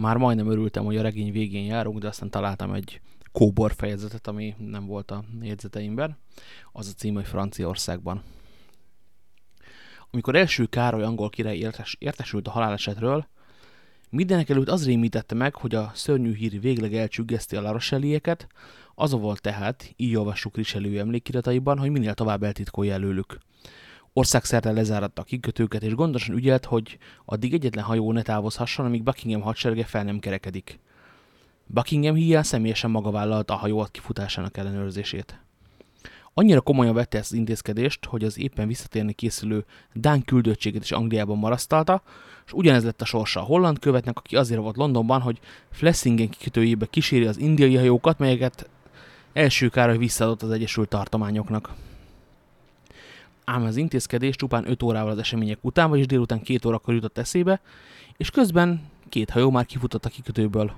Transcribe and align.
Már 0.00 0.16
majdnem 0.16 0.50
örültem, 0.50 0.84
hogy 0.84 0.96
a 0.96 1.02
regény 1.02 1.32
végén 1.32 1.64
járunk, 1.64 1.98
de 1.98 2.08
aztán 2.08 2.30
találtam 2.30 2.72
egy 2.72 3.00
kóbor 3.32 3.72
fejezetet, 3.72 4.26
ami 4.26 4.54
nem 4.58 4.86
volt 4.86 5.10
a 5.10 5.24
jegyzeteimben. 5.40 6.18
Az 6.72 6.88
a 6.88 6.92
cím, 6.92 7.14
hogy 7.14 7.26
Franciaországban. 7.26 8.22
Amikor 10.10 10.34
első 10.34 10.66
Károly 10.66 11.02
angol 11.02 11.30
király 11.30 11.56
értes, 11.56 11.96
értesült 11.98 12.48
a 12.48 12.50
halálesetről, 12.50 13.26
mindenek 14.10 14.48
előtt 14.48 14.68
az 14.68 14.86
rémítette 14.86 15.34
meg, 15.34 15.54
hogy 15.54 15.74
a 15.74 15.90
szörnyű 15.94 16.34
hír 16.34 16.60
végleg 16.60 16.94
elcsüggeszti 16.94 17.56
a 17.56 17.60
laroselieket, 17.60 18.46
az 18.94 19.12
volt 19.12 19.40
tehát, 19.40 19.92
így 19.96 20.16
olvassuk 20.16 20.56
Richelieu 20.56 20.98
emlékirataiban, 20.98 21.78
hogy 21.78 21.90
minél 21.90 22.14
tovább 22.14 22.42
eltitkolja 22.42 22.92
előlük. 22.92 23.38
Országszerte 24.12 24.72
lezáratta 24.72 25.22
a 25.22 25.24
kikötőket, 25.24 25.82
és 25.82 25.94
gondosan 25.94 26.36
ügyelt, 26.36 26.64
hogy 26.64 26.98
addig 27.24 27.54
egyetlen 27.54 27.84
hajó 27.84 28.12
ne 28.12 28.22
távozhasson, 28.22 28.86
amíg 28.86 29.02
Buckingham 29.02 29.42
hadserege 29.42 29.84
fel 29.84 30.04
nem 30.04 30.18
kerekedik. 30.18 30.78
Buckingham 31.66 32.14
hiány 32.14 32.42
személyesen 32.42 32.90
maga 32.90 33.10
vállalta 33.10 33.54
a 33.54 33.56
hajó 33.56 33.86
kifutásának 33.90 34.56
ellenőrzését. 34.56 35.40
Annyira 36.34 36.60
komolyan 36.60 36.94
vette 36.94 37.18
ezt 37.18 37.32
az 37.32 37.38
intézkedést, 37.38 38.04
hogy 38.04 38.24
az 38.24 38.38
éppen 38.38 38.66
visszatérni 38.66 39.12
készülő 39.12 39.64
Dán 39.92 40.24
küldöttséget 40.24 40.82
is 40.82 40.92
Angliában 40.92 41.38
marasztalta, 41.38 42.02
és 42.46 42.52
ugyanez 42.52 42.84
lett 42.84 43.00
a 43.00 43.04
sorsa 43.04 43.40
a 43.40 43.44
holland 43.44 43.78
követnek, 43.78 44.18
aki 44.18 44.36
azért 44.36 44.60
volt 44.60 44.76
Londonban, 44.76 45.20
hogy 45.20 45.38
Flessingen 45.70 46.28
kikötőjébe 46.28 46.86
kíséri 46.86 47.26
az 47.26 47.38
indiai 47.38 47.76
hajókat, 47.76 48.18
melyeket 48.18 48.68
első 49.32 49.68
Károly 49.68 49.96
visszaadott 49.96 50.42
az 50.42 50.50
Egyesült 50.50 50.88
Tartományoknak. 50.88 51.70
Ám 53.50 53.62
az 53.62 53.76
intézkedés 53.76 54.36
csupán 54.36 54.70
5 54.70 54.82
órával 54.82 55.10
az 55.10 55.18
események 55.18 55.58
után, 55.60 55.88
vagyis 55.88 56.06
délután 56.06 56.42
2 56.42 56.68
órakor 56.68 56.94
jutott 56.94 57.18
eszébe, 57.18 57.60
és 58.16 58.30
közben 58.30 58.82
két 59.08 59.30
hajó 59.30 59.50
már 59.50 59.66
kifutott 59.66 60.04
a 60.04 60.08
kikötőből. 60.08 60.72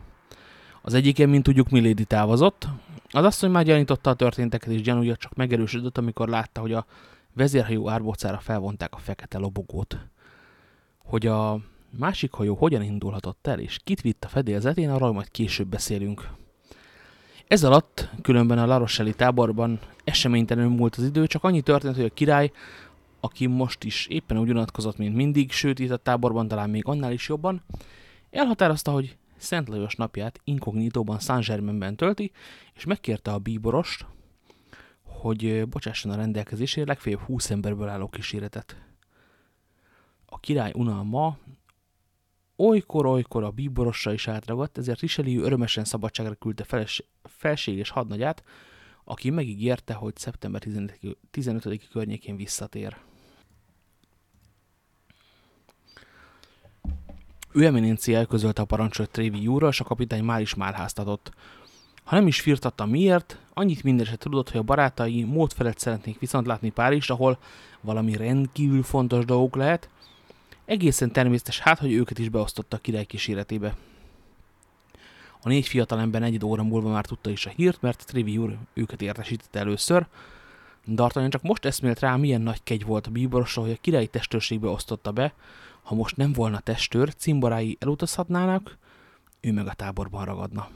Az 0.83 0.95
egyiken, 0.95 1.29
mint 1.29 1.43
tudjuk, 1.43 1.69
Milady 1.71 2.05
távozott. 2.05 2.69
Az 3.11 3.25
asszony 3.25 3.51
már 3.51 3.65
gyanította 3.65 4.11
a 4.11 4.15
történteket, 4.15 4.69
és 4.69 4.81
gyanúja 4.81 5.17
csak 5.17 5.35
megerősödött, 5.35 5.99
amikor 5.99 6.29
látta, 6.29 6.61
hogy 6.61 6.73
a 6.73 6.87
vezérhajó 7.35 7.89
árbocára 7.89 8.39
felvonták 8.39 8.95
a 8.95 8.99
fekete 8.99 9.39
lobogót. 9.39 9.99
Hogy 10.99 11.27
a 11.27 11.61
másik 11.99 12.33
hajó 12.33 12.55
hogyan 12.55 12.83
indulhatott 12.83 13.47
el, 13.47 13.59
és 13.59 13.79
kit 13.85 14.01
vitt 14.01 14.25
a 14.25 14.29
fedélzetén, 14.29 14.91
arról 14.91 15.13
majd 15.13 15.31
később 15.31 15.69
beszélünk. 15.69 16.29
Ez 17.53 17.65
alatt 17.65 18.09
különben 18.23 18.59
a 18.59 18.67
Larosseli 18.67 19.15
táborban 19.15 19.81
eseménytelenül 20.05 20.71
múlt 20.71 20.97
az 20.97 21.05
idő, 21.05 21.27
csak 21.27 21.45
annyi 21.45 21.61
történt, 21.61 21.95
hogy 21.95 22.05
a 22.05 22.15
király, 22.15 22.53
aki 23.21 23.47
most 23.47 23.85
is 23.85 24.07
éppen 24.07 24.39
úgy 24.39 24.51
unatkozott, 24.51 24.97
mint 24.97 25.15
mindig, 25.15 25.51
sőt 25.51 25.79
itt 25.79 25.91
a 25.91 25.97
táborban 25.97 26.49
talán 26.49 26.71
még 26.71 26.83
annál 26.87 27.13
is 27.13 27.29
jobban, 27.29 27.63
elhatározta, 28.31 28.91
hogy 28.91 29.17
Szent 29.37 29.69
Lajos 29.69 29.95
napját 29.95 30.41
inkognitóban 30.45 31.19
Saint-Germainben 31.19 31.97
tölti, 31.97 32.33
és 32.75 32.85
megkérte 32.85 33.33
a 33.33 33.39
bíborost, 33.39 34.07
hogy 35.03 35.69
bocsásson 35.69 36.13
a 36.13 36.17
rendelkezésére 36.17 36.87
legfeljebb 36.87 37.21
20 37.21 37.51
emberből 37.51 37.89
álló 37.89 38.09
kíséretet. 38.09 38.77
A 40.27 40.41
király 40.41 40.73
unalma 40.75 41.37
olykor-olykor 42.67 43.45
a 43.45 43.51
bíborosra 43.51 44.13
is 44.13 44.29
átragadt, 44.29 44.79
ezért 44.79 45.01
Richelieu 45.01 45.43
örömesen 45.43 45.85
szabadságra 45.85 46.35
küldte 46.35 46.65
feles, 46.65 47.05
felséges 47.23 47.91
hadnagyát, 47.91 48.43
aki 49.05 49.31
megígérte, 49.31 49.95
hogy 49.95 50.17
szeptember 50.17 50.63
15. 51.31 51.89
környékén 51.91 52.37
visszatér. 52.37 52.97
Ő 57.53 57.65
eminencia 57.65 58.19
elközölte 58.19 58.63
a 58.63 58.65
parancsot 58.65 59.11
Trévi 59.11 59.43
Júra, 59.43 59.69
és 59.69 59.81
a 59.81 59.85
kapitány 59.85 60.25
már 60.25 60.41
is 60.41 60.55
málháztatott. 60.55 61.31
Ha 62.05 62.17
nem 62.17 62.27
is 62.27 62.41
firtatta 62.41 62.87
miért, 62.87 63.39
annyit 63.55 63.83
mindeneset 63.83 64.19
tudott, 64.19 64.51
hogy 64.51 64.61
a 64.61 64.65
barátai 64.65 65.25
mód 65.25 65.53
felett 65.53 65.79
szeretnék 65.79 66.19
viszont 66.19 66.47
látni 66.47 66.71
Párizs, 66.71 67.11
ahol 67.11 67.39
valami 67.81 68.17
rendkívül 68.17 68.83
fontos 68.83 69.25
dolgok 69.25 69.57
lehet, 69.57 69.89
egészen 70.73 71.13
természetes 71.13 71.59
hát, 71.59 71.79
hogy 71.79 71.93
őket 71.93 72.19
is 72.19 72.29
beosztotta 72.29 72.77
a 72.77 72.81
király 72.81 73.05
kíséretébe. 73.05 73.77
A 75.43 75.49
négy 75.49 75.67
fiatalember 75.67 76.23
egy 76.23 76.45
óra 76.45 76.63
múlva 76.63 76.91
már 76.91 77.07
tudta 77.07 77.31
is 77.31 77.47
a 77.47 77.51
hírt, 77.51 77.81
mert 77.81 78.07
Trévi 78.07 78.37
úr 78.37 78.57
őket 78.75 79.03
értesítette 79.03 79.59
először. 79.59 80.07
D'Artagnan 80.87 81.31
csak 81.31 81.43
most 81.43 81.65
eszmélt 81.65 82.01
rá, 82.01 82.17
milyen 82.17 82.41
nagy 82.41 82.63
kegy 82.63 82.85
volt 82.85 83.07
a 83.07 83.11
bíborosra, 83.11 83.63
hogy 83.63 83.71
a 83.71 83.81
királyi 83.81 84.07
testőrségbe 84.07 84.69
osztotta 84.69 85.13
be, 85.13 85.35
ha 85.83 85.95
most 85.95 86.17
nem 86.17 86.33
volna 86.33 86.61
testőr, 86.61 87.15
cimborái 87.15 87.77
elutazhatnának, 87.81 88.79
ő 89.41 89.53
meg 89.53 89.67
a 89.67 89.75
táborban 89.75 90.25
ragadna. 90.25 90.69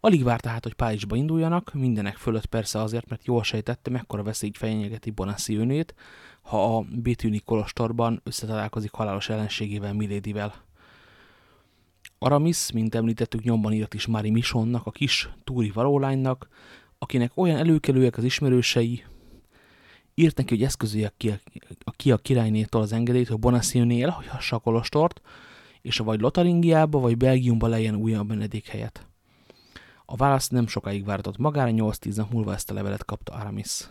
Alig 0.00 0.22
várta 0.22 0.48
hát, 0.48 0.62
hogy 0.62 0.74
Párizsba 0.74 1.16
induljanak, 1.16 1.72
mindenek 1.74 2.16
fölött 2.16 2.46
persze 2.46 2.80
azért, 2.80 3.08
mert 3.08 3.26
jól 3.26 3.42
sejtette, 3.42 3.90
mekkora 3.90 4.22
veszély 4.22 4.50
fenyegeti 4.54 5.10
Bonassi 5.10 5.56
önét, 5.56 5.94
ha 6.42 6.76
a 6.76 6.84
Bétűni 7.02 7.38
kolostorban 7.38 8.20
összetalálkozik 8.24 8.92
halálos 8.92 9.28
ellenségével 9.28 9.92
Milédivel. 9.92 10.54
Aramis, 12.18 12.72
mint 12.72 12.94
említettük, 12.94 13.42
nyomban 13.42 13.72
írt 13.72 13.94
is 13.94 14.06
Mári 14.06 14.30
Misonnak, 14.30 14.86
a 14.86 14.90
kis 14.90 15.28
túri 15.44 15.70
valólánynak, 15.70 16.48
akinek 16.98 17.32
olyan 17.34 17.56
előkelőek 17.56 18.16
az 18.16 18.24
ismerősei, 18.24 19.04
írt 20.14 20.36
neki, 20.36 20.54
hogy 20.54 20.64
eszközölje 20.64 21.12
ki 21.16 21.30
a, 21.84 21.90
ki 21.96 22.12
a 22.12 22.16
királynétól 22.16 22.82
az 22.82 22.92
engedélyt, 22.92 23.28
hogy 23.28 23.38
Bonacieux 23.38 24.02
elhagyhassa 24.02 24.56
a 24.56 24.58
kolostort, 24.58 25.20
és 25.80 26.00
a 26.00 26.04
vagy 26.04 26.20
Lotaringiába, 26.20 26.98
vagy 26.98 27.16
Belgiumba 27.16 27.66
lejjen 27.66 27.94
újabb 27.94 28.28
menedék 28.28 28.66
helyet. 28.66 29.06
A 30.06 30.16
válasz 30.16 30.48
nem 30.48 30.66
sokáig 30.66 31.04
vártott 31.04 31.38
magára, 31.38 31.70
8-10 31.74 32.16
nap 32.16 32.32
múlva 32.32 32.54
ezt 32.54 32.70
a 32.70 32.74
levelet 32.74 33.04
kapta 33.04 33.32
Aramis. 33.32 33.88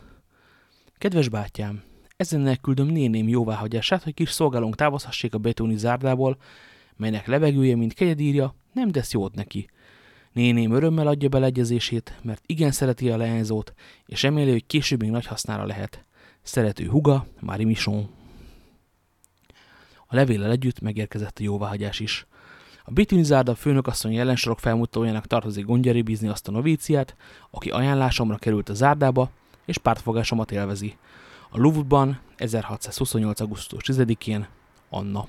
Kedves 0.98 1.30
bátyám, 1.30 1.84
ezen 2.22 2.58
küldöm 2.62 2.88
néném 2.88 3.28
jóváhagyását, 3.28 4.04
hogy 4.04 4.14
kis 4.14 4.32
szolgálónk 4.32 4.76
távozhassék 4.76 5.34
a 5.34 5.38
betoni 5.38 5.78
zárdából, 5.78 6.38
melynek 6.96 7.28
levegője, 7.28 7.76
mint 7.76 7.94
kegyedírja, 7.94 8.56
nem 8.74 8.90
tesz 8.90 9.12
jót 9.12 9.36
neki. 9.36 9.70
Néném 10.32 10.72
örömmel 10.72 11.08
adja 11.08 11.30
beleegyezését, 11.30 12.20
mert 12.24 12.44
igen 12.46 12.72
szereti 12.72 13.10
a 13.10 13.18
leányzót, 13.18 13.74
és 14.06 14.22
reméli, 14.22 14.52
hogy 14.52 14.66
később 14.66 15.02
még 15.02 15.10
nagy 15.10 15.26
hasznára 15.26 15.66
lehet. 15.66 16.06
Szerető 16.42 16.88
huga, 16.88 17.28
Mári 17.40 17.64
Michon. 17.64 18.10
A 20.08 20.16
levéllel 20.16 20.52
együtt 20.52 20.80
megérkezett 20.80 21.38
a 21.40 21.44
jóváhagyás 21.44 22.00
is. 22.00 22.26
A 22.84 22.92
Bitunizárda 22.92 23.56
főnökasszony 23.56 24.18
ellensorok 24.18 24.60
felmutatójának 24.60 25.28
tartozik 25.28 25.66
gondjari 25.66 26.02
bízni 26.02 26.28
azt 26.28 26.48
a 26.48 26.52
novíciát, 26.52 27.16
aki 27.50 27.70
ajánlásomra 27.70 28.38
került 28.38 28.70
a 28.70 28.74
zárdába, 28.74 29.30
és 29.66 29.78
pártfogásomat 29.78 30.52
élvezi. 30.52 30.96
A 31.54 31.58
Louvre-ban 31.60 32.20
1628. 32.38 33.40
augusztus 33.40 33.84
10-én 33.86 34.48
Anna. 34.90 35.28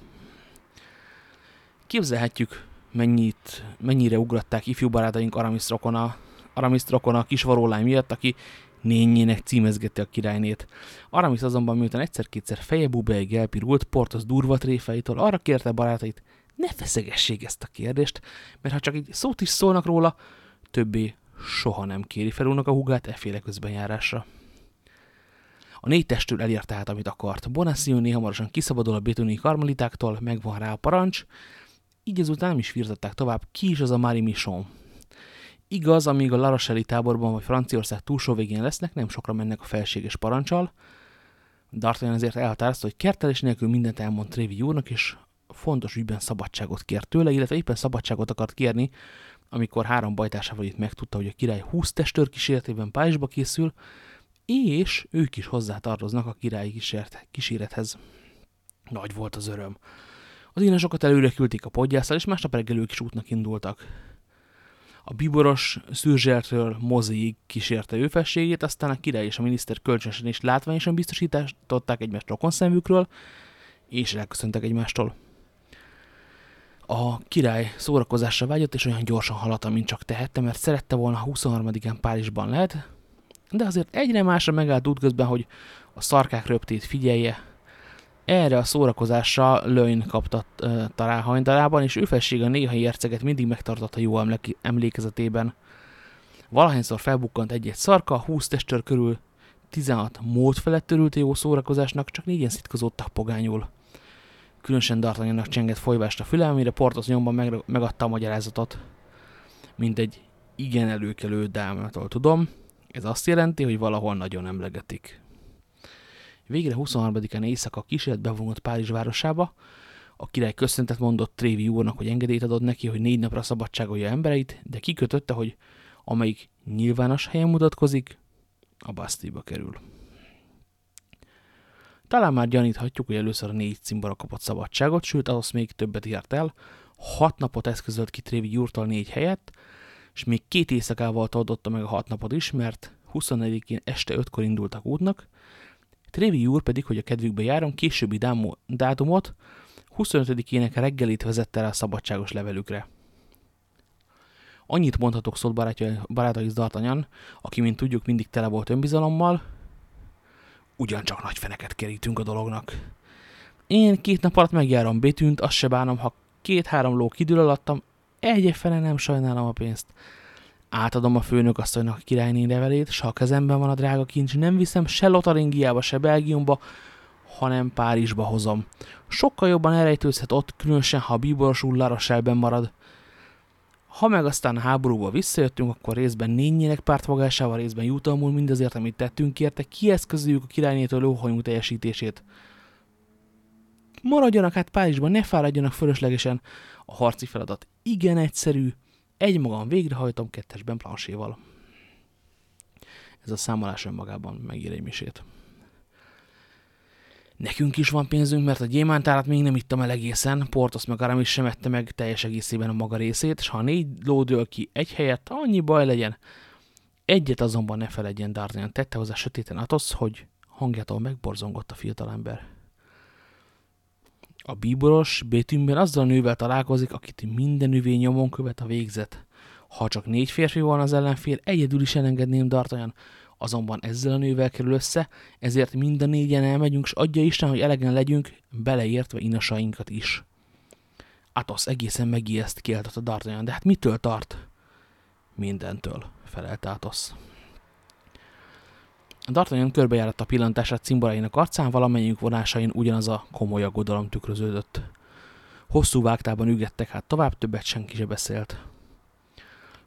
Képzelhetjük, 1.86 2.66
mennyit, 2.92 3.64
mennyire 3.80 4.18
ugratták 4.18 4.66
ifjú 4.66 4.88
barátaink 4.88 5.34
Aramis 5.34 5.68
Rokona, 5.68 6.16
Aramis 6.52 6.82
Rokona 6.88 7.24
kis 7.24 7.42
varólány 7.42 7.84
miatt, 7.84 8.12
aki 8.12 8.34
nényének 8.80 9.38
címezgette 9.38 10.02
a 10.02 10.06
királynét. 10.10 10.66
Aramis 11.10 11.42
azonban 11.42 11.76
miután 11.76 12.00
egyszer-kétszer 12.00 12.58
feje 12.58 12.88
bubáig 12.88 13.34
elpirult, 13.34 13.84
Portos 13.84 14.24
durva 14.24 14.58
tréfeitől 14.58 15.18
arra 15.18 15.38
kérte 15.38 15.72
barátait, 15.72 16.22
ne 16.54 16.68
feszegessék 16.68 17.44
ezt 17.44 17.62
a 17.62 17.68
kérdést, 17.72 18.20
mert 18.60 18.74
ha 18.74 18.80
csak 18.80 18.94
egy 18.94 19.08
szót 19.10 19.40
is 19.40 19.48
szólnak 19.48 19.84
róla, 19.84 20.16
többé 20.70 21.14
soha 21.46 21.84
nem 21.84 22.02
kéri 22.02 22.30
fel 22.30 22.46
a 22.46 22.70
hugát 22.70 23.06
efféle 23.06 23.38
közbenjárásra. 23.38 24.26
A 25.84 25.88
négy 25.88 26.06
testől 26.06 26.42
elérte 26.42 26.74
hát, 26.74 26.88
amit 26.88 27.08
akart. 27.08 27.50
Bonacioni 27.50 28.10
hamarosan 28.10 28.50
kiszabadul 28.50 28.94
a 28.94 29.00
bétoni 29.00 29.34
karmelitáktól, 29.34 30.18
megvan 30.20 30.58
rá 30.58 30.72
a 30.72 30.76
parancs, 30.76 31.24
így 32.04 32.20
ezután 32.20 32.48
nem 32.48 32.58
is 32.58 32.70
firtatták 32.70 33.12
tovább, 33.12 33.42
ki 33.52 33.70
is 33.70 33.80
az 33.80 33.90
a 33.90 33.96
Marie 33.96 34.22
Michon. 34.22 34.66
Igaz, 35.68 36.06
amíg 36.06 36.32
a 36.32 36.36
Laroseli 36.36 36.84
táborban 36.84 37.32
vagy 37.32 37.42
Franciaország 37.42 38.00
túlsó 38.00 38.34
végén 38.34 38.62
lesznek, 38.62 38.94
nem 38.94 39.08
sokra 39.08 39.32
mennek 39.32 39.60
a 39.60 39.64
felséges 39.64 40.16
parancsal. 40.16 40.72
D'Artagnan 41.72 42.14
ezért 42.14 42.36
elhatározta, 42.36 42.86
hogy 42.86 42.96
kertelés 42.96 43.40
nélkül 43.40 43.68
mindent 43.68 44.00
elmond 44.00 44.28
Trévi 44.28 44.62
úrnak, 44.62 44.90
és 44.90 45.16
fontos 45.48 45.96
ügyben 45.96 46.20
szabadságot 46.20 46.82
kért 46.82 47.08
tőle, 47.08 47.30
illetve 47.30 47.56
éppen 47.56 47.76
szabadságot 47.76 48.30
akart 48.30 48.54
kérni, 48.54 48.90
amikor 49.48 49.84
három 49.84 50.14
bajtársával 50.14 50.64
itt 50.64 50.78
megtudta, 50.78 51.16
hogy 51.16 51.26
a 51.26 51.32
király 51.36 51.64
20 51.70 51.92
testőr 51.92 52.28
kíséretében 52.28 52.90
Párizsba 52.90 53.26
készül, 53.26 53.72
és 54.44 55.06
ők 55.10 55.36
is 55.36 55.46
hozzátartoznak 55.46 56.26
a 56.26 56.36
királyi 56.40 56.72
kísért, 56.72 57.26
kísérethez. 57.30 57.98
Nagy 58.90 59.14
volt 59.14 59.36
az 59.36 59.46
öröm. 59.46 59.76
Az 60.52 60.62
ínasokat 60.62 61.04
előre 61.04 61.30
küldték 61.30 61.64
a 61.64 61.70
podgyászal, 61.70 62.16
és 62.16 62.24
másnap 62.24 62.54
reggel 62.54 62.76
ők 62.76 62.90
is 62.90 63.00
útnak 63.00 63.30
indultak. 63.30 63.84
A 65.04 65.14
biboros 65.14 65.78
szürzsertől 65.90 66.76
mozéig 66.80 67.36
kísérte 67.46 67.96
ő 67.96 68.08
fességét, 68.08 68.62
aztán 68.62 68.90
a 68.90 69.00
király 69.00 69.24
és 69.24 69.38
a 69.38 69.42
miniszter 69.42 69.82
kölcsönösen 69.82 70.26
és 70.26 70.40
látványosan 70.40 70.94
biztosították 70.94 72.00
egymást 72.00 72.26
szemükről, 72.40 73.06
és 73.88 74.14
elköszöntek 74.14 74.62
egymástól. 74.62 75.14
A 76.86 77.18
király 77.18 77.74
szórakozásra 77.76 78.46
vágyott, 78.46 78.74
és 78.74 78.84
olyan 78.84 79.04
gyorsan 79.04 79.36
haladta, 79.36 79.70
mint 79.70 79.86
csak 79.86 80.02
tehette, 80.02 80.40
mert 80.40 80.58
szerette 80.58 80.96
volna 80.96 81.22
23-án 81.26 81.96
Párizsban 82.00 82.48
lehet, 82.48 82.88
de 83.52 83.64
azért 83.64 83.96
egyre 83.96 84.22
másra 84.22 84.52
megállt 84.52 84.86
útközben, 84.86 85.26
hogy 85.26 85.46
a 85.94 86.00
szarkák 86.00 86.46
röptét 86.46 86.84
figyelje. 86.84 87.42
Erre 88.24 88.56
a 88.56 88.64
szórakozásra 88.64 89.66
Löjn 89.66 90.04
kapta 90.08 90.44
találhajndalában, 90.94 91.82
és 91.82 91.96
ő 91.96 92.06
a 92.42 92.48
néha 92.48 92.74
érceget 92.74 93.22
mindig 93.22 93.46
megtartotta 93.46 94.00
jó 94.00 94.18
emlékezetében. 94.60 95.54
Valahányszor 96.48 97.00
felbukkant 97.00 97.52
egy-egy 97.52 97.74
szarka, 97.74 98.18
20 98.18 98.48
testőr 98.48 98.82
körül, 98.82 99.18
16 99.70 100.18
mód 100.22 100.56
felett 100.56 100.86
törült 100.86 101.16
jó 101.16 101.34
szórakozásnak, 101.34 102.10
csak 102.10 102.24
négyen 102.24 102.48
szitkozódtak 102.48 103.08
pogányul. 103.08 103.68
Különösen 104.60 104.98
D'Artagnannak 105.02 105.48
csengett 105.48 105.78
folyvást 105.78 106.20
a 106.20 106.24
füle, 106.24 106.48
amire 106.48 106.70
Portos 106.70 107.06
nyomban 107.06 107.34
meg, 107.34 107.62
megadta 107.66 108.04
a 108.04 108.08
magyarázatot. 108.08 108.78
Mint 109.76 109.98
egy 109.98 110.22
igen 110.56 110.88
előkelő 110.88 111.46
dámától 111.46 112.08
tudom, 112.08 112.48
ez 112.92 113.04
azt 113.04 113.26
jelenti, 113.26 113.62
hogy 113.62 113.78
valahol 113.78 114.14
nagyon 114.14 114.46
emlegetik. 114.46 115.20
Végre 116.46 116.74
23-án 116.78 117.44
éjszaka 117.44 117.82
kísérlet 117.82 118.22
bevonult 118.22 118.58
Párizs 118.58 118.90
városába, 118.90 119.54
a 120.16 120.26
király 120.26 120.52
köszöntet 120.52 120.98
mondott 120.98 121.32
Trévi 121.36 121.68
úrnak, 121.68 121.96
hogy 121.96 122.08
engedélyt 122.08 122.42
adott 122.42 122.60
neki, 122.60 122.86
hogy 122.88 123.00
négy 123.00 123.18
napra 123.18 123.42
szabadságolja 123.42 124.08
embereit, 124.08 124.60
de 124.62 124.78
kikötötte, 124.78 125.32
hogy 125.32 125.56
amelyik 126.04 126.50
nyilvános 126.64 127.26
helyen 127.26 127.48
mutatkozik, 127.48 128.18
a 128.78 128.92
Bastille-ba 128.92 129.42
kerül. 129.42 129.74
Talán 132.08 132.32
már 132.32 132.48
gyaníthatjuk, 132.48 133.06
hogy 133.06 133.16
először 133.16 133.48
a 133.48 133.52
négy 133.52 133.78
cimbora 133.82 134.14
kapott 134.14 134.40
szabadságot, 134.40 135.04
sőt, 135.04 135.28
ahhoz 135.28 135.50
még 135.50 135.70
többet 135.70 136.06
ért 136.06 136.32
el. 136.32 136.54
Hat 136.96 137.38
napot 137.38 137.66
eszközölt 137.66 138.10
ki 138.10 138.20
Trévi 138.20 138.48
Gyurtal 138.48 138.86
négy 138.86 139.08
helyett, 139.08 139.50
és 140.14 140.24
még 140.24 140.42
két 140.48 140.70
éjszakával 140.70 141.28
adotta 141.30 141.70
meg 141.70 141.82
a 141.82 141.88
hat 141.88 142.08
napot 142.08 142.32
is, 142.32 142.50
mert 142.50 142.92
24-én 143.12 143.80
este 143.84 144.14
5-kor 144.16 144.44
indultak 144.44 144.86
útnak, 144.86 145.28
Trévi 146.12 146.46
úr 146.46 146.62
pedig, 146.62 146.84
hogy 146.84 146.98
a 146.98 147.02
kedvükbe 147.02 147.42
járon, 147.42 147.74
későbbi 147.74 148.18
dátumot 148.66 149.34
25-ének 149.96 150.70
reggelét 150.74 151.22
vezette 151.22 151.60
rá 151.60 151.68
a 151.68 151.72
szabadságos 151.72 152.32
levelükre. 152.32 152.86
Annyit 154.66 154.98
mondhatok 154.98 155.36
szólt 155.36 155.54
barátja, 155.54 156.04
barátai 156.08 156.50
D'Artagnan, 156.54 157.06
aki, 157.40 157.60
mint 157.60 157.76
tudjuk, 157.76 158.06
mindig 158.06 158.30
tele 158.30 158.46
volt 158.46 158.70
önbizalommal, 158.70 159.42
ugyancsak 160.76 161.22
nagy 161.22 161.38
feneket 161.38 161.74
kerítünk 161.74 162.18
a 162.18 162.22
dolognak. 162.22 162.92
Én 163.66 164.00
két 164.00 164.20
nap 164.20 164.36
alatt 164.36 164.50
megjárom 164.50 165.00
Bétűnt, 165.00 165.40
azt 165.40 165.52
se 165.52 165.68
bánom, 165.68 165.98
ha 165.98 166.14
két-három 166.42 166.96
ló 166.96 167.08
kidül 167.08 167.38
alattam, 167.38 167.82
egy 168.22 168.56
fene 168.56 168.80
nem 168.80 168.96
sajnálom 168.96 169.46
a 169.46 169.52
pénzt. 169.52 169.86
Átadom 170.68 171.16
a 171.16 171.20
főnök 171.20 171.58
asszonynak 171.58 171.96
a 171.96 172.02
királyné 172.04 172.44
levelét, 172.44 172.90
s 172.90 173.00
ha 173.00 173.08
a 173.08 173.12
kezemben 173.12 173.58
van 173.58 173.70
a 173.70 173.74
drága 173.74 174.04
kincs, 174.04 174.36
nem 174.36 174.56
viszem 174.56 174.86
se 174.86 175.08
Lotaringiába, 175.08 175.80
se 175.80 175.98
Belgiumba, 175.98 176.60
hanem 177.38 177.72
Párizsba 177.74 178.22
hozom. 178.22 178.66
Sokkal 179.08 179.48
jobban 179.48 179.72
elrejtőzhet 179.72 180.32
ott, 180.32 180.56
különösen 180.56 181.00
ha 181.00 181.14
a 181.14 181.16
bíboros 181.16 181.62
ullára 181.62 181.98
marad. 182.34 182.72
Ha 183.86 184.08
meg 184.08 184.24
aztán 184.24 184.56
a 184.56 184.60
háborúból 184.60 185.10
visszajöttünk, 185.10 185.70
akkor 185.70 185.94
részben 185.94 186.30
nényének 186.30 186.80
pártfogásával, 186.80 187.56
részben 187.56 187.84
jutalmul 187.84 188.32
mindazért, 188.32 188.74
amit 188.74 188.96
tettünk 188.96 189.40
érte, 189.40 189.62
kieszközüljük 189.62 190.42
a 190.42 190.46
királynétől 190.46 191.00
lóhajunk 191.00 191.42
teljesítését. 191.42 192.24
Maradjanak 194.02 194.52
hát 194.52 194.70
Párizsban, 194.70 195.10
ne 195.10 195.22
fáradjanak 195.22 195.72
fölöslegesen. 195.72 196.40
A 196.84 196.94
harci 196.94 197.26
feladat 197.26 197.66
igen 197.82 198.18
egyszerű, 198.18 198.72
egy 199.16 199.38
magam 199.38 199.68
végrehajtom 199.68 200.30
kettesben 200.30 200.76
planséval. 200.76 201.38
Ez 203.24 203.30
a 203.30 203.36
számolás 203.36 203.84
önmagában 203.84 204.34
megír 204.34 204.72
egy 204.72 204.82
misét. 204.82 205.24
Nekünk 207.36 207.76
is 207.76 207.88
van 207.88 208.08
pénzünk, 208.08 208.44
mert 208.44 208.60
a 208.60 208.66
gyémántárat 208.66 209.26
még 209.26 209.42
nem 209.42 209.56
ittam 209.56 209.80
el 209.80 209.90
egészen, 209.90 210.46
Portos 210.50 210.84
meg 210.84 211.02
Aramis 211.02 211.28
sem 211.28 211.46
ette 211.46 211.68
meg 211.68 211.90
teljes 211.90 212.24
egészében 212.24 212.68
a 212.68 212.72
maga 212.72 212.96
részét, 212.96 213.38
és 213.38 213.48
ha 213.48 213.62
négy 213.62 213.86
lódől 214.04 214.48
ki 214.48 214.70
egy 214.72 214.92
helyet, 214.92 215.28
annyi 215.28 215.60
baj 215.60 215.86
legyen. 215.86 216.16
Egyet 217.04 217.40
azonban 217.40 217.78
ne 217.78 217.88
feledjen 217.88 218.32
D'Artagnan 218.32 218.72
tette 218.72 218.98
hozzá 218.98 219.14
sötéten 219.14 219.58
Atos, 219.58 219.92
hogy 219.92 220.26
hangjától 220.46 221.00
megborzongott 221.00 221.70
a 221.70 221.74
fiatalember. 221.74 222.46
A 224.42 224.54
bíboros 224.54 225.22
Bétűnben 225.28 225.76
azzal 225.76 226.02
a 226.02 226.06
nővel 226.06 226.36
találkozik, 226.36 226.92
akit 226.92 227.34
minden 227.34 227.68
nővény 227.68 227.98
nyomon 227.98 228.30
követ 228.30 228.60
a 228.60 228.66
végzet. 228.66 229.24
Ha 229.68 229.88
csak 229.88 230.06
négy 230.06 230.30
férfi 230.30 230.60
van 230.60 230.80
az 230.80 230.92
ellenfél, 230.92 231.38
egyedül 231.44 231.80
is 231.80 231.94
elengedném 231.94 232.46
D'Artagnan, 232.48 232.92
azonban 233.38 233.78
ezzel 233.82 234.12
a 234.12 234.16
nővel 234.16 234.50
kerül 234.50 234.72
össze, 234.72 235.08
ezért 235.38 235.74
mind 235.74 236.02
a 236.02 236.06
négyen 236.06 236.44
elmegyünk, 236.44 236.86
s 236.86 236.92
adja 236.92 237.22
Isten, 237.22 237.48
hogy 237.48 237.60
elegen 237.60 237.92
legyünk, 237.92 238.32
beleértve 238.50 239.18
inasainkat 239.18 239.90
is. 239.90 240.24
Atos 241.32 241.66
egészen 241.66 242.08
megijeszt 242.08 242.60
kiáltott 242.60 242.96
a 242.96 243.02
D'Artagnan, 243.02 243.40
de 243.44 243.52
hát 243.52 243.64
mitől 243.64 243.98
tart? 243.98 244.48
Mindentől, 245.34 246.04
felelte 246.24 246.70
Atos. 246.70 247.10
D'Artagnan 249.32 249.70
körbejáratta 249.72 250.24
pillantását 250.24 250.82
cimborainak 250.82 251.36
arcán, 251.36 251.70
valamennyiünk 251.70 252.20
vonásain 252.20 252.70
ugyanaz 252.74 253.08
a 253.08 253.24
komoly 253.30 253.62
aggodalom 253.62 254.08
tükröződött. 254.08 254.80
Hosszú 255.70 256.02
vágtában 256.02 256.48
ügettek 256.48 256.88
hát 256.88 257.04
tovább, 257.04 257.38
többet 257.38 257.62
senki 257.62 257.96
se 257.96 258.06
beszélt. 258.06 258.56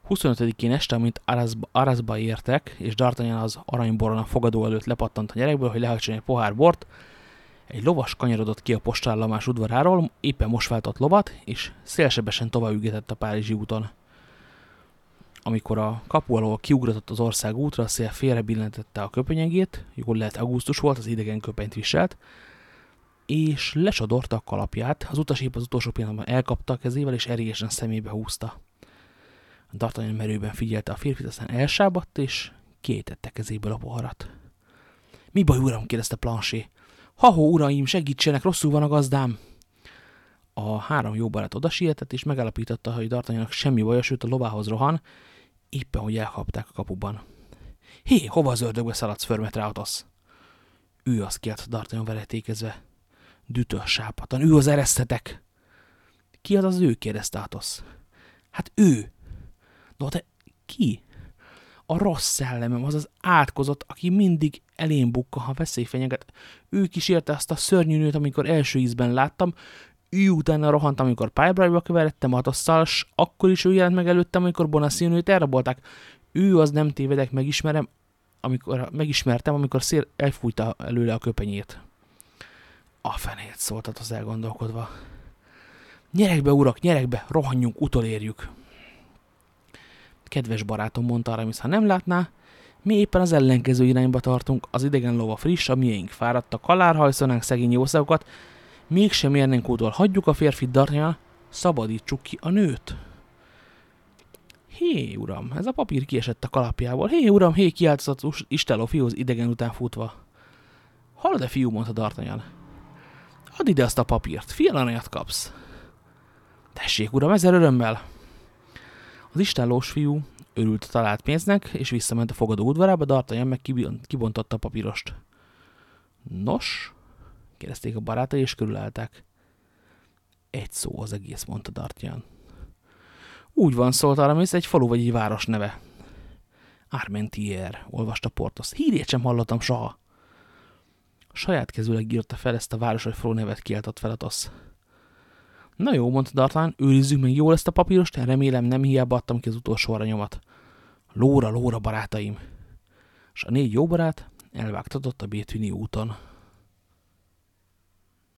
25-én 0.09 0.71
este, 0.71 0.95
amint 0.95 1.21
Araszba, 1.25 1.68
Araszba 1.71 2.18
értek, 2.18 2.75
és 2.78 2.94
D'Artagnan 2.97 3.42
az 3.42 3.59
aranyboron 3.66 4.25
fogadó 4.25 4.66
előtt 4.66 4.85
lepattant 4.85 5.31
a 5.31 5.40
gyerekből, 5.40 5.69
hogy 5.69 5.80
lehajtson 5.80 6.16
egy 6.16 6.21
pohár 6.21 6.56
bort, 6.56 6.85
egy 7.68 7.83
lovas 7.83 8.16
kanyarodott 8.16 8.61
ki 8.61 8.73
a 8.73 8.80
postállomás 8.80 9.47
udvaráról, 9.47 10.11
éppen 10.19 10.49
most 10.49 10.69
váltott 10.69 10.97
lovat, 10.97 11.40
és 11.45 11.71
szélsebesen 11.83 12.49
tovább 12.49 12.73
ügetett 12.73 13.11
a 13.11 13.16
Párizsi 13.16 13.54
úton. 13.54 13.90
Amikor 15.47 15.78
a 15.78 16.04
kapu 16.07 16.35
alól 16.35 16.57
kiugratott 16.57 17.09
az 17.09 17.19
ország 17.19 17.56
útra, 17.56 17.83
a 17.83 17.87
szél 17.87 18.09
félre 18.09 18.42
billentette 18.42 19.02
a 19.02 19.09
köpenyegét, 19.09 19.85
jól 19.94 20.18
lehet 20.18 20.37
augusztus 20.37 20.80
volt, 20.80 20.97
az 20.97 21.06
idegen 21.06 21.40
köpenyt 21.40 21.73
viselt, 21.73 22.18
és 23.25 23.73
lesodorta 23.73 24.35
a 24.35 24.42
kalapját, 24.45 25.07
az 25.11 25.18
utasép 25.18 25.56
az 25.56 25.64
utolsó 25.64 25.92
pillanatban 25.92 26.28
elkapta 26.28 26.73
a 26.73 26.78
kezével, 26.78 27.14
és 27.14 27.28
erélyesen 27.28 27.69
szemébe 27.69 28.09
húzta. 28.09 28.59
D'Artagnan 29.78 30.18
merőben 30.18 30.54
figyelte 30.54 30.92
a 30.92 30.95
férfit, 30.95 31.25
aztán 31.25 31.49
elsábadt, 31.49 32.18
és 32.18 32.52
kiejtette 32.81 33.30
kezéből 33.30 33.71
a 33.71 33.78
poharat. 33.78 34.30
Mi 35.31 35.44
baj, 35.44 35.57
uram? 35.57 35.85
kérdezte 35.85 36.16
Planchet. 36.16 36.69
Ha-ho, 37.16 37.42
uraim, 37.42 37.85
segítsenek, 37.85 38.44
rosszul 38.44 38.71
van 38.71 38.83
a 38.83 38.87
gazdám. 38.87 39.37
A 40.54 40.80
három 40.80 41.16
jó 41.16 41.30
barát 41.30 41.54
oda 41.54 41.69
sietett, 41.69 42.14
és 42.14 42.23
megállapította, 42.23 42.94
hogy 42.94 43.07
D'Artagnannak 43.09 43.52
semmi 43.52 43.81
baja, 43.81 44.02
sőt 44.02 44.23
a 44.23 44.28
lovához 44.28 44.68
rohan, 44.68 45.02
éppen, 45.69 46.02
hogy 46.02 46.18
elkapták 46.18 46.69
a 46.69 46.74
kapuban. 46.74 47.22
Hé, 48.04 48.26
hova 48.26 48.52
az 48.52 48.62
ördögbe 48.62 48.94
szaladsz, 48.94 49.24
förmet 49.24 49.56
rá 49.56 49.68
Atosz? 49.68 50.06
Ő 51.04 51.24
az 51.24 51.36
kiadt 51.36 51.68
D'Artagnan 51.72 52.06
veretékezve. 52.06 52.84
Dütöl 53.45 53.86
sápatan, 53.86 54.42
ő 54.42 54.56
az 54.56 54.68
eresztetek! 54.68 55.44
Ki 56.42 56.57
az 56.57 56.64
az 56.64 56.80
ő? 56.80 56.94
kérdezte 56.94 57.40
Atosz. 57.40 57.84
Hát 58.52 58.72
ő! 58.76 59.12
No, 59.98 60.10
de 60.10 60.26
ki? 60.66 61.04
A 61.86 61.98
rossz 61.98 62.30
szellemem, 62.30 62.84
az 62.84 62.94
az 62.94 63.10
átkozott, 63.22 63.84
aki 63.88 64.10
mindig 64.10 64.62
elén 64.76 65.12
bukka, 65.12 65.40
ha 65.40 65.54
veszély 65.54 65.84
fenyeget. 65.84 66.34
Ő 66.69 66.86
kísérte 66.86 67.34
azt 67.34 67.52
a 67.52 67.56
szörnyű 67.56 67.98
nőt, 67.98 68.16
amikor 68.16 68.50
első 68.50 68.80
ízben 68.80 69.14
láttam, 69.14 69.54
ő 70.16 70.30
utána 70.30 70.69
rohant, 70.69 71.00
amikor 71.00 71.30
Piebrájba 71.30 71.81
keveredtem 71.81 72.34
Atosszal, 72.34 72.86
s 72.86 73.07
akkor 73.16 73.50
is 73.50 73.66
ő 73.66 73.74
jelent 73.74 73.95
meg 73.95 74.07
előttem, 74.07 74.42
amikor 74.42 74.69
Bonassi 74.69 75.06
nőt 75.06 75.30
elrabolták. 75.30 75.78
Ő 76.31 76.60
az 76.60 76.72
nem 76.72 76.90
tévedek, 76.90 77.31
megismerem, 77.31 77.88
amikor, 78.40 78.90
megismertem, 78.92 79.54
amikor 79.54 79.84
szél 79.84 80.07
elfújta 80.16 80.76
előle 80.78 81.14
a 81.14 81.18
köpenyét. 81.18 81.80
A 83.02 83.18
fenét 83.18 83.57
szóltat 83.57 83.98
az 83.98 84.12
elgondolkodva. 84.12 84.90
Nyerek 86.12 86.42
be, 86.42 86.52
urak, 86.52 86.80
nyerek 86.80 87.07
be, 87.07 87.26
rohanjunk, 87.28 87.81
utolérjük. 87.81 88.50
Kedves 90.24 90.64
barátom, 90.64 91.06
mondta 91.06 91.31
Aramis, 91.31 91.60
ha 91.60 91.68
nem 91.68 91.86
látná, 91.86 92.30
mi 92.81 92.95
éppen 92.95 93.22
az 93.22 93.31
ellenkező 93.31 93.86
irányba 93.86 94.19
tartunk, 94.19 94.68
az 94.72 94.84
idegen 94.84 95.16
lova 95.16 95.36
friss, 95.36 95.69
a 95.69 95.76
miénk 95.76 96.10
fáradtak, 96.10 96.62
kalárhajszonánk 96.62 97.42
szegény 97.42 97.72
jószágokat, 97.72 98.26
mégsem 98.87 99.35
érnénk 99.35 99.69
útól, 99.69 99.89
hagyjuk 99.89 100.27
a 100.27 100.33
férfit 100.33 100.71
darnyal, 100.71 101.18
szabadítsuk 101.49 102.21
ki 102.21 102.37
a 102.42 102.49
nőt. 102.49 102.95
Hé, 104.68 105.15
uram, 105.15 105.51
ez 105.56 105.65
a 105.65 105.71
papír 105.71 106.06
kiesett 106.06 106.44
a 106.44 106.49
kalapjából. 106.49 107.07
Hé, 107.07 107.27
uram, 107.27 107.54
hé, 107.54 107.69
kiáltozott 107.69 108.45
Isteló 108.47 108.85
fiúz 108.85 109.15
idegen 109.15 109.47
után 109.47 109.71
futva. 109.71 110.13
Hallod-e, 111.13 111.47
fiú, 111.47 111.69
mondta 111.69 111.92
D'Artagnan. 111.92 112.44
Add 113.57 113.68
ide 113.68 113.83
azt 113.83 113.97
a 113.97 114.04
papírt, 114.04 114.51
fél 114.51 114.75
aranyat 114.75 115.09
kapsz. 115.09 115.54
Tessék, 116.73 117.13
uram, 117.13 117.31
ezer 117.31 117.54
örömmel! 117.54 118.01
Az 119.33 119.39
istállós 119.39 119.89
fiú 119.89 120.19
örült 120.54 120.83
a 120.83 120.92
talált 120.92 121.21
pénznek, 121.21 121.69
és 121.73 121.89
visszament 121.89 122.31
a 122.31 122.33
fogadó 122.33 122.65
udvarába, 122.65 123.06
D'Artagnan 123.06 123.47
meg 123.47 123.61
kibontotta 124.07 124.56
a 124.56 124.59
papírost. 124.59 125.15
Nos? 126.30 126.94
Kérdezték 127.66 127.95
a 127.95 128.00
barátai, 128.00 128.40
és 128.40 128.56
körülállták. 128.56 129.24
Egy 130.50 130.72
szó 130.72 131.02
az 131.02 131.14
egész, 131.14 131.44
mondta 131.44 131.72
D'Artagnan. 131.74 132.22
Úgy 133.54 133.76
van, 133.76 133.92
szólt 133.92 134.18
Aramis, 134.18 134.54
egy 134.54 134.66
falu 134.66 134.88
vagy 134.88 135.00
egy 135.00 135.12
város 135.12 135.45
neve. 135.45 135.80
Armentier, 136.90 137.86
olvasta 137.90 138.30
Portos. 138.30 138.72
Hírét 138.74 139.07
sem 139.07 139.22
hallottam 139.22 139.60
soha. 139.60 140.00
Saját 141.34 141.72
kezűleg 141.72 142.12
írta 142.12 142.36
fel 142.36 142.56
ezt 142.56 142.74
a 142.74 142.78
város 142.78 143.04
vagy 143.04 143.16
falu 143.16 143.34
nevet 143.34 143.62
kiáltott 143.62 144.00
fel 144.00 144.12
a 144.12 144.16
tosz. 144.16 144.52
Na 145.76 145.94
jó, 145.94 146.10
mondta 146.10 146.31
Dartán, 146.34 146.74
őrizzük 146.78 147.22
meg 147.22 147.36
jól 147.36 147.54
ezt 147.54 147.68
a 147.68 147.72
papírost, 147.72 148.16
remélem 148.16 148.66
nem 148.66 148.84
hiába 148.84 149.16
adtam 149.16 149.40
ki 149.40 149.50
az 149.50 149.56
utolsó 149.56 149.94
aranyomat. 149.94 150.40
Lóra, 151.14 151.50
lóra, 151.50 151.80
barátaim! 151.80 152.38
És 153.34 153.44
a 153.44 153.52
négy 153.52 153.72
jó 153.72 153.88
barát 153.88 154.30
elvágtatott 154.52 155.22
a 155.22 155.28
Bétűni 155.28 155.72
úton. 155.72 156.16